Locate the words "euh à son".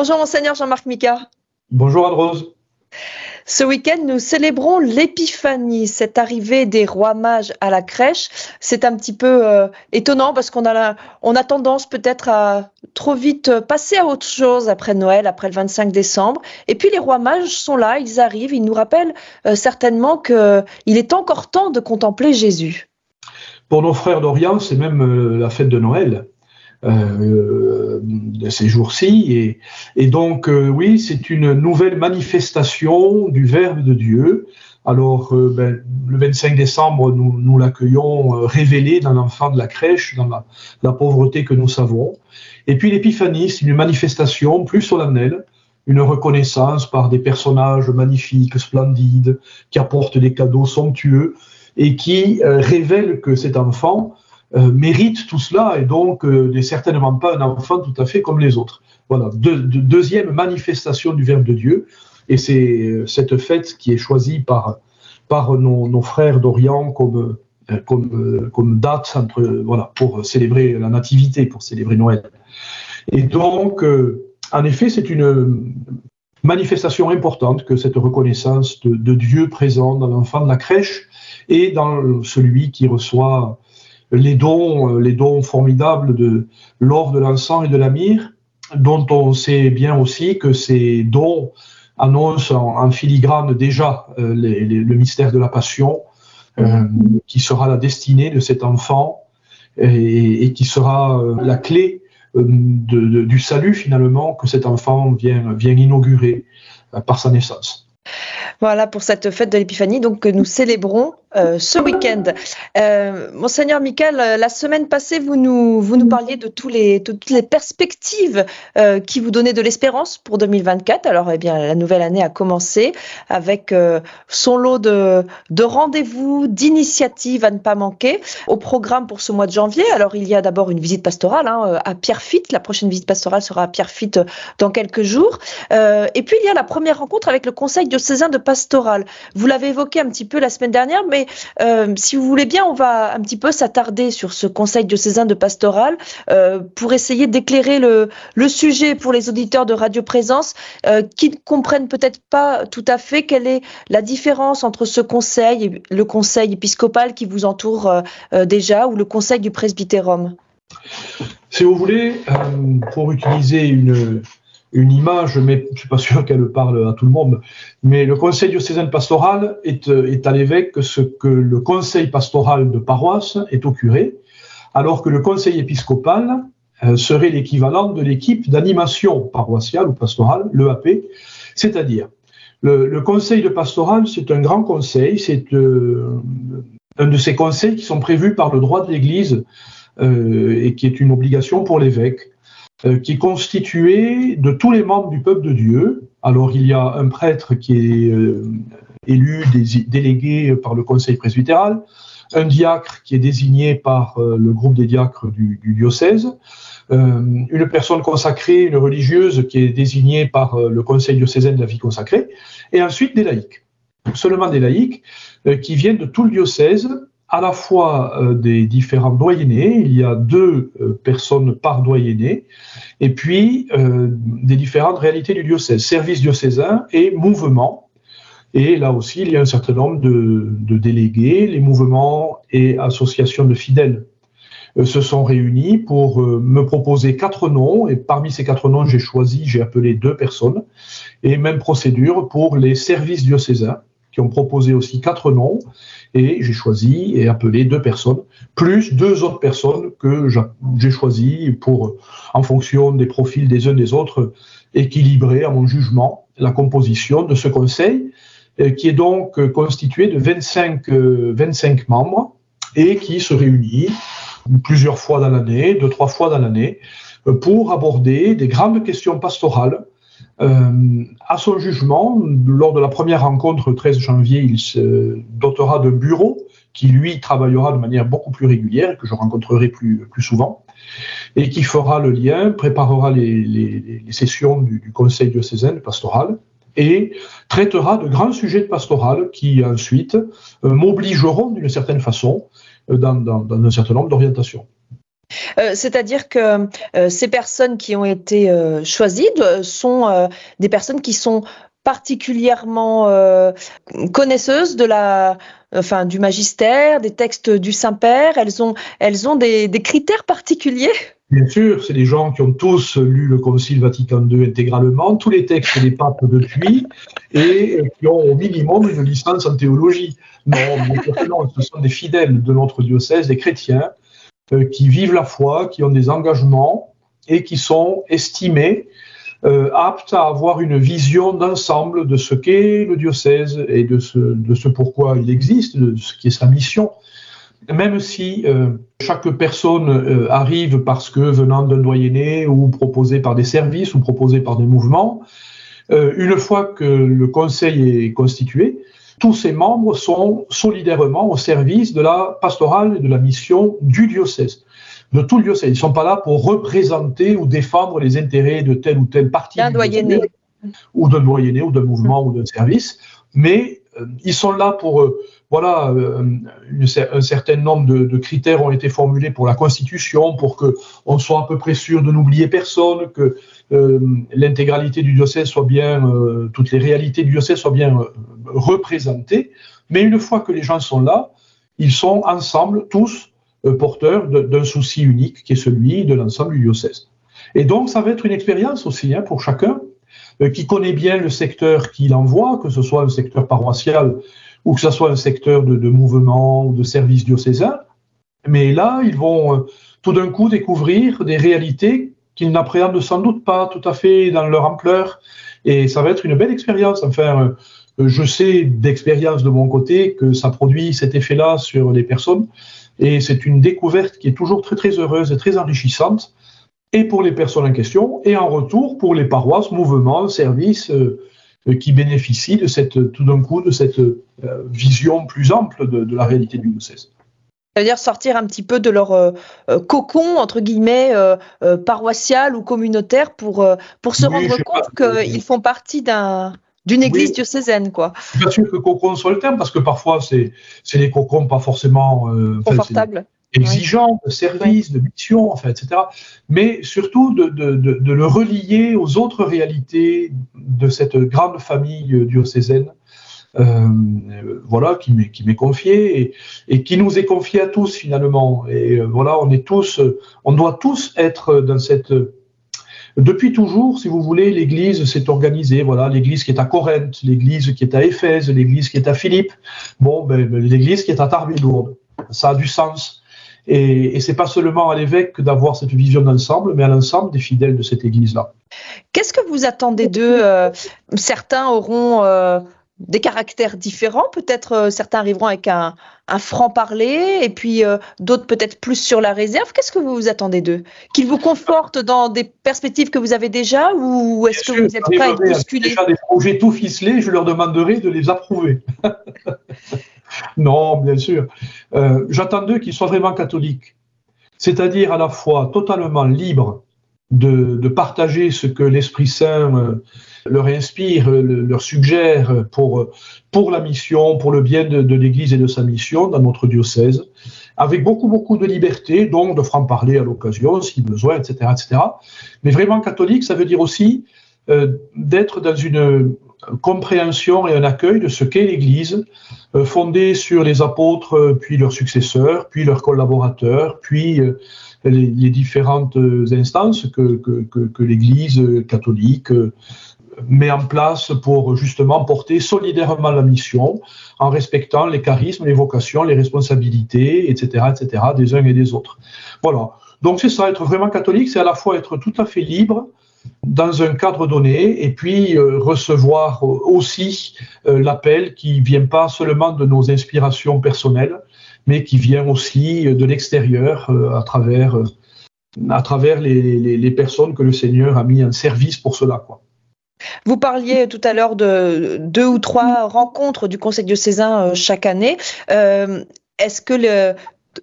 270.40-271.58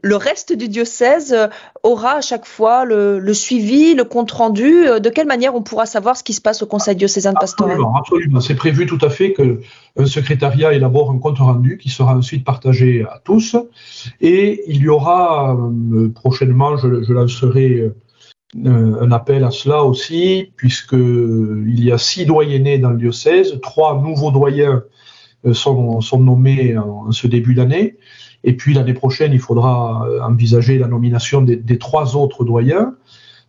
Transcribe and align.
le 0.02 0.16
reste 0.16 0.54
du 0.54 0.68
diocèse 0.68 1.36
aura 1.84 2.16
à 2.16 2.22
chaque 2.22 2.46
fois 2.46 2.86
le, 2.86 3.34
suivi, 3.34 3.94
le 3.94 4.04
compte 4.04 4.32
rendu. 4.32 4.86
De 5.00 5.10
quelle 5.10 5.28
manière 5.28 5.56
on 5.56 5.62
pourra 5.62 5.86
savoir 5.86 6.18
ce 6.18 6.24
qui 6.24 6.34
se 6.34 6.42
passe 6.42 6.62
au 6.62 6.66
Conseil 6.66 6.96
diocésain 6.96 7.34
pastoral 7.34 7.78
Absolument. 7.98 8.40
C'est 8.40 8.56
prévu 8.56 8.86
tout 8.86 9.00
à 9.02 9.10
fait 9.10 9.34
qu'un 9.34 10.06
secrétariat 10.06 10.74
élabore 10.74 11.12
un 11.12 11.20
compte 11.20 11.40
rendu 11.40 11.78
qui 11.78 11.90
sera 11.90 12.16
ensuite 12.16 12.44
partagé 12.46 13.04
à 13.04 13.20
tous. 13.24 13.56
Et 14.22 14.64
il 14.68 14.82
y 14.82 14.88
aura 14.88 15.58
prochainement, 16.14 16.78
je, 16.78 17.12
lancerai 17.12 17.92
euh, 18.66 19.02
un 19.02 19.12
appel 19.12 19.44
à 19.44 19.52
cela 19.52 19.84
aussi, 19.84 20.52
puisqu'il 20.56 21.84
y 21.84 21.92
a 21.92 21.98
six 21.98 22.26
doyennés 22.26 22.78
dans 22.78 22.92
le 22.92 22.98
diocèse, 22.98 23.60
trois 23.62 24.02
nouveaux 24.02 24.32
doyens 24.32 24.84
euh, 25.46 25.54
sont 25.54 26.20
nommés 26.20 26.78
en, 26.78 27.12
ce 27.12 27.28
début 27.28 27.54
d'année, 27.54 27.98
et 28.46 28.54
puis 28.54 28.74
l'année 28.74 28.94
prochaine, 28.94 29.34
il 29.34 29.40
faudra 29.40 30.08
euh, 30.08 30.22
envisager 30.22 30.78
la 30.78 30.88
nomination 30.88 31.42
des, 31.42 31.78
trois 31.78 32.16
autres 32.16 32.46
doyens, 32.46 32.96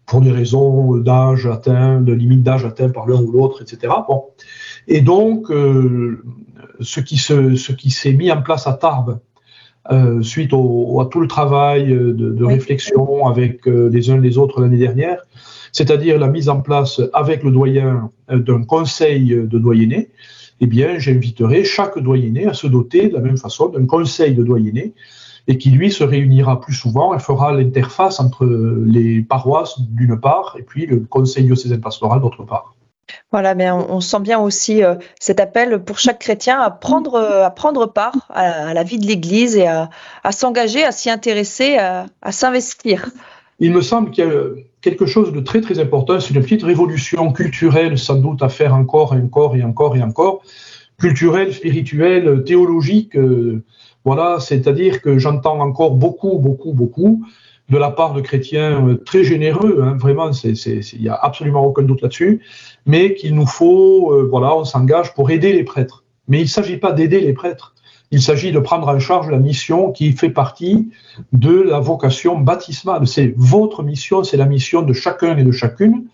pour 0.07 0.21
des 0.21 0.31
raisons 0.31 0.97
d'âge 0.97 1.47
atteint, 1.47 2.01
de 2.01 2.13
limite 2.13 2.43
d'âge 2.43 2.65
atteint 2.65 2.89
par 2.91 3.07
l'un 3.07 3.21
ou 3.21 3.33
l'autre, 3.33 3.63
etc. 3.63 3.93
Bon. 4.09 4.25
Et 4.89 5.01
donc, 5.01 5.49
ce 5.49 7.01
qui 7.01 7.91
s'est 7.91 8.13
mis 8.13 8.31
en 8.31 8.41
place 8.41 8.69
à 8.69 8.75
Tarbes 8.75 9.19
euh, 9.93 10.21
suite 10.23 10.53
au, 10.53 11.01
à 11.01 11.07
tout 11.07 11.21
le 11.21 11.29
travail 11.29 11.93
euh, 11.93 12.13
de, 12.13 12.45
réflexion 12.45 13.27
avec 13.27 13.69
euh, 13.69 13.89
les 13.89 14.11
uns 14.11 14.19
les 14.19 14.37
autres 14.37 14.61
l'année 14.61 14.79
dernière, 14.79 15.19
c'est-à-dire 15.71 16.19
la 16.19 16.27
mise 16.27 16.49
en 16.49 16.61
place 16.61 17.01
avec 17.13 17.45
le 17.45 17.53
doyen 17.53 18.11
d'un 18.29 18.65
conseil 18.65 19.29
de 19.29 19.59
doyenné, 19.59 20.09
eh 20.61 20.67
bien, 20.67 20.99
j'inviterai 20.99 21.65
chaque 21.65 21.99
doyenné 21.99 22.47
à 22.47 22.55
se 22.55 22.67
doter 22.67 23.09
de 23.09 23.15
la 23.15 23.21
même 23.21 23.37
façon 23.37 23.69
d'un 23.69 23.87
conseil 23.87 24.35
de 24.35 24.43
doyenné 24.43 24.95
et 25.49 25.59
qui, 25.59 25.71
lui, 25.71 25.93
se 25.93 26.03
réunira 26.03 26.61
plus 26.61 26.75
souvent 26.75 27.15
et 27.15 27.19
fera 27.19 27.53
l'interface 27.53 28.19
entre 28.21 28.47
les 28.85 29.23
paroisses 29.23 29.81
d'une 29.81 30.19
part 30.19 30.57
et 30.59 30.63
puis 30.63 30.87
le 30.87 31.01
conseil 31.01 31.45
diocésain 31.45 31.79
pastoral 31.79 32.21
d'autre 32.21 32.45
part. 32.45 32.75
Voilà, 33.31 33.55
mais 33.55 33.71
on, 33.71 34.01
sent 34.01 34.21
bien 34.21 34.41
aussi 34.41 34.83
euh, 34.83 34.97
cet 35.21 35.39
appel 35.39 35.85
pour 35.85 35.99
chaque 35.99 36.19
chrétien 36.19 36.61
à 36.61 36.71
prendre, 36.71 37.15
euh, 37.15 37.45
à 37.45 37.51
prendre 37.51 37.87
part 37.87 38.27
à, 38.31 38.75
la 38.75 38.83
vie 38.83 38.99
de 38.99 39.07
l'Église 39.07 39.57
et 39.57 39.69
à, 39.69 39.89
s'engager, 40.33 40.83
à 40.85 40.91
s'y 40.91 41.11
intéresser, 41.11 41.79
à, 41.79 42.33
s'investir. 42.33 43.07
Il 43.59 43.73
me 43.73 43.81
semble 43.81 44.11
qu'il 44.11 44.25
y 44.25 44.29
a 44.29 44.41
quelque 44.83 45.07
chose 45.07 45.33
de 45.33 45.41
très 45.41 45.61
très 45.61 45.79
important, 45.79 46.21
c'est 46.21 46.35
une 46.35 46.43
petite 46.43 46.63
révolution 46.63 47.33
culturelle 47.33 47.99
sans 47.99 48.17
doute 48.17 48.43
à 48.43 48.49
faire 48.49 48.75
encore 48.75 49.15
et 49.15 49.21
encore 49.21 49.57
et 49.57 49.63
encore 49.63 49.97
et 49.97 50.03
encore, 50.03 50.43
culturelle, 50.99 51.53
spirituelle, 51.53 52.45
théologique. 52.45 53.17
Euh, 53.17 53.65
voilà, 54.05 54.39
c'est-à-dire 54.41 55.03
que 55.03 55.19
j'entends 55.19 55.61
encore 55.61 55.93
beaucoup, 55.93 56.39
beaucoup, 56.39 56.73
beaucoup 56.73 57.25
de 57.69 57.77
la 57.77 57.91
part 57.91 58.15
de 58.15 58.21
chrétiens 58.21 58.87
euh, 58.87 58.95
très 59.05 59.25
généreux, 59.25 59.81
hein, 59.83 59.97
vraiment, 59.99 60.31
il 60.31 61.01
n'y 61.01 61.09
a 61.09 61.15
absolument 61.15 61.65
aucun 61.65 61.83
doute 61.83 62.03
là-dessus, 62.03 62.43
mais 62.87 63.15
qu'il 63.15 63.35
nous 63.35 63.47
faut, 63.47 64.13
euh, 64.13 64.29
voilà, 64.31 64.57
on 64.57 64.65
s'engage 64.65 65.15
pour 65.15 65.31
aider 65.31 65.53
les 65.53 65.65
prêtres. 65.65 66.05
Mais 66.29 66.39
il 66.39 66.45
ne 66.45 66.49
s'agit 66.49 66.77
pas 66.77 66.93
d'aider 66.93 67.21
les 67.21 67.33
prêtres, 67.33 67.75
il 68.11 68.23
s'agit 68.23 68.53
de 68.53 68.59
prendre 68.59 68.89
en 68.89 68.99
charge 68.99 69.31
la 69.31 69.39
mission 69.39 69.91
qui 69.91 70.13
fait 70.13 70.31
partie 70.31 70.91
de 71.33 71.61
la 71.61 71.81
vocation 71.81 72.39
baptismale. 72.39 73.07
C'est 73.07 73.35
votre 73.37 73.83
mission, 73.83 74.23
c'est 74.23 74.37
la 74.37 74.47
mission 74.47 74.83
de 74.83 74.93
chacun 74.93 75.37
et 75.37 75.45
de 75.45 75.53
chacune 75.53 76.05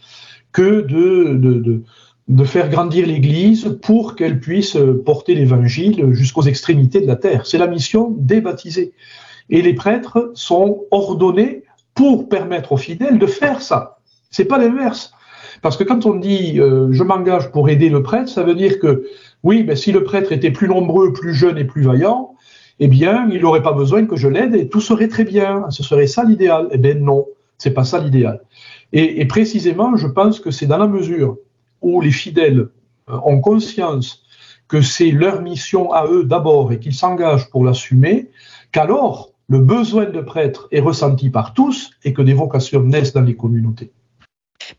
que 0.53 0.81
de, 0.83 1.35
de, 1.35 1.83
de, 2.29 2.45
faire 2.45 2.69
grandir 2.69 3.07
l'Église 3.07 3.79
pour 3.83 4.17
qu'elle 4.17 4.41
puisse 4.41 4.77
porter 5.05 5.35
l'Évangile 5.35 6.13
jusqu'aux 6.13 6.43
extrémités 6.43 7.01
de 7.01 7.07
la 7.07 7.17
terre. 7.17 7.47
C'est 7.47 7.59
la 7.59 7.67
mission 7.67 8.15
des 8.19 8.41
baptisés. 8.41 8.93
Et 9.51 9.61
les 9.61 9.75
prêtres 9.75 10.31
sont 10.35 10.85
ordonnés 10.91 11.63
pour 11.95 12.29
permettre 12.29 12.73
aux 12.73 12.77
fidèles 12.77 13.19
de 13.19 13.27
faire 13.27 13.61
ça. 13.61 13.99
C'est 14.31 14.47
pas 14.47 14.59
l'inverse. 14.59 15.13
Parce 15.61 15.77
que 15.77 15.85
quand 15.85 16.07
on 16.07 16.15
dit 16.15 16.59
euh, 16.59 16.89
je 16.93 17.03
m'engage 17.03 17.51
pour 17.51 17.69
aider 17.69 17.89
le 17.89 18.03
prêtre, 18.03 18.29
ça 18.29 18.43
veut 18.43 18.55
dire 18.55 18.79
que 18.79 19.05
oui, 19.43 19.65
mais 19.67 19.77
si 19.77 19.93
le 19.93 20.05
prêtre 20.05 20.33
était 20.33 20.51
plus 20.51 20.69
nombreux, 20.69 21.13
plus 21.13 21.35
jeune 21.35 21.59
et 21.59 21.65
plus 21.65 21.83
vaillant, 21.83 22.35
eh 22.79 22.89
bien, 22.89 23.29
il 23.31 23.43
n'aurait 23.43 23.63
pas 23.63 23.73
besoin 23.73 24.07
que 24.07 24.17
je 24.17 24.29
l'aide 24.29 24.55
et 24.55 24.69
tout 24.69 24.81
serait 24.81 25.09
très 25.09 25.25
bien. 25.25 25.67
Ce 25.71 25.83
serait 25.83 26.07
ça 26.07 26.25
l'idéal. 26.25 26.69
Eh 26.71 26.79
bien 26.79 26.95
non, 26.95 27.27
c'est 27.59 27.73
pas 27.73 27.85
ça 27.85 27.99
l'idéal. 27.99 28.41
Et, 28.93 29.21
et, 29.21 29.27
précisément, 29.27 29.97
je 29.97 30.07
pense 30.07 30.41
que 30.41 30.51
c'est 30.51 30.67
dans 30.67 30.79
la 30.79 30.87
mesure 30.87 31.37
où 31.81 32.01
les 32.01 32.11
fidèles 32.11 32.69
euh, 33.11 33.19
ont 33.25 33.41
conscience 33.41 34.25
que 34.69 34.81
c'est 34.81 35.11
leur 35.11 35.43
mission 35.43 35.93
à 35.93 36.07
eux 36.07 36.25
d'abord 36.25 36.73
et 36.73 36.79
qu'ils 36.79 36.95
s'engagent 36.95 37.51
pour 37.51 37.65
l'assumer, 37.65 38.31
qu'alors 38.71 39.33
le 39.49 39.59
besoin 39.59 40.07
de 40.07 40.21
prêtres 40.21 40.67
est 40.73 40.81
ressenti 40.81 41.29
par 41.29 41.53
tous 41.53 41.91
et 42.05 42.15
que 42.15 42.23
des 42.23 42.33
vocations 42.33 42.83
naissent 42.83 43.13
dans 43.13 43.21
les 43.21 43.37
communautés. 43.37 43.93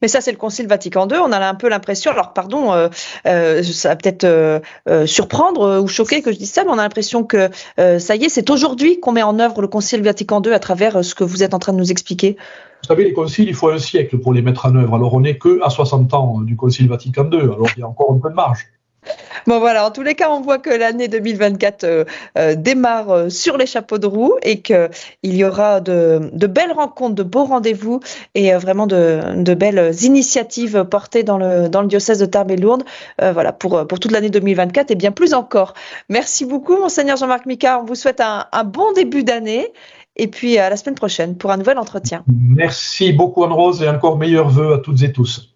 Mais 0.02 0.08
ça, 0.08 0.22
c'est 0.22 0.32
le 0.32 0.38
Concile 0.38 0.68
Vatican 0.68 1.08
II. 1.08 1.18
On 1.18 1.32
a 1.32 1.40
un 1.40 1.56
peu 1.56 1.70
l'impression, 1.70 2.12
alors 2.12 2.34
pardon, 2.34 2.74
euh, 2.74 2.90
euh, 3.25 3.63
ça 3.63 3.90
va 3.90 3.96
peut-être 3.96 4.24
euh, 4.24 4.60
surprendre 5.06 5.82
ou 5.82 5.88
choquer 5.88 6.22
que 6.22 6.32
je 6.32 6.38
dise 6.38 6.52
ça, 6.52 6.63
mais 6.63 6.72
on 6.72 6.78
a 6.78 6.84
l'impression 6.84 7.24
que 7.24 7.50
ça 7.78 8.16
y 8.16 8.25
est, 8.25 8.30
c'est 8.30 8.50
aujourd'hui 8.50 9.00
qu'on 9.00 9.12
met 9.12 9.24
en 9.24 9.40
œuvre 9.40 9.62
le 9.62 9.68
Concile 9.68 10.02
Vatican 10.04 10.42
II 10.42 10.54
à 10.54 10.60
travers 10.60 11.04
ce 11.04 11.16
que 11.16 11.24
vous 11.24 11.44
êtes 11.44 11.54
en 11.54 11.60
train 11.60 11.74
de 11.74 11.78
nous 11.78 11.92
expliquer. 11.92 12.38
Vous 12.84 12.88
savez, 12.88 13.06
les 13.06 13.13
conciles, 13.13 13.48
il 13.48 13.56
faut 13.56 13.70
un 13.70 13.80
siècle 13.80 14.18
pour 14.18 14.34
les 14.34 14.42
mettre 14.42 14.66
en 14.66 14.75
œuvre. 14.75 14.96
Alors 14.96 15.13
on 15.13 15.22
n'est 15.22 15.38
que 15.38 15.62
à 15.63 15.70
60 15.70 16.13
ans 16.13 16.42
du 16.42 16.56
Concile 16.56 16.90
Vatican 16.90 17.30
II, 17.32 17.40
alors 17.40 17.68
il 17.78 17.80
y 17.80 17.84
a 17.84 17.88
encore 17.88 18.12
un 18.12 18.20
peu 18.20 18.30
de 18.30 18.36
marge. 18.36 18.68
Bon 19.48 19.60
voilà, 19.60 19.86
en 19.86 19.91
tous 19.91 20.03
les 20.03 20.15
cas, 20.15 20.29
on 20.29 20.41
voit 20.41 20.57
que 20.57 20.69
l'année 20.69 21.07
2024 21.07 21.83
euh, 21.83 22.05
euh, 22.38 22.55
démarre 22.55 23.10
euh, 23.10 23.29
sur 23.29 23.57
les 23.57 23.65
chapeaux 23.65 23.98
de 23.98 24.07
roue 24.07 24.36
et 24.41 24.62
qu'il 24.62 24.89
y 25.24 25.43
aura 25.43 25.81
de, 25.81 26.31
belles 26.48 26.72
rencontres, 26.72 27.15
de 27.15 27.24
beaux 27.24 27.43
rendez-vous 27.43 28.00
et 28.36 28.53
vraiment 28.53 28.88
de, 28.88 29.53
belles 29.53 29.93
initiatives 30.01 30.86
portées 30.86 31.24
dans 31.24 31.38
le, 31.38 31.67
diocèse 31.88 32.19
de 32.19 32.25
Tarbes 32.25 32.51
et 32.51 32.57
Lourdes 32.57 32.83
voilà, 33.19 33.51
pour, 33.51 33.86
pour 33.88 34.00
toute 34.00 34.12
l'année 34.12 34.29
2024 34.29 34.91
et 34.91 34.95
bien 34.95 35.12
plus 35.12 35.33
encore. 35.33 35.74
Merci 36.10 36.45
beaucoup, 36.45 36.77
Monseigneur 36.77 37.17
Jean-Marc 37.17 37.45
Micard. 37.45 37.81
On 37.81 37.86
vous 37.86 37.95
souhaite 37.95 38.22
un, 38.22 38.45
un 38.51 38.63
bon 38.63 38.93
début 38.93 39.24
d'année 39.24 39.72
et 40.15 40.27
puis 40.27 40.57
à 40.57 40.69
la 40.69 40.77
semaine 40.77 40.95
prochaine 40.95 41.36
pour 41.36 41.51
un 41.51 41.57
nouvel 41.57 41.77
entretien. 41.77 42.24
Merci 42.27 43.12
beaucoup, 43.13 43.43
Anne-Rose, 43.43 43.81
et 43.83 43.89
encore 43.89 44.17
meilleurs 44.17 44.50
voeux 44.50 44.74
à 44.74 44.77
toutes 44.77 45.01
et 45.03 45.12
tous. 45.12 45.52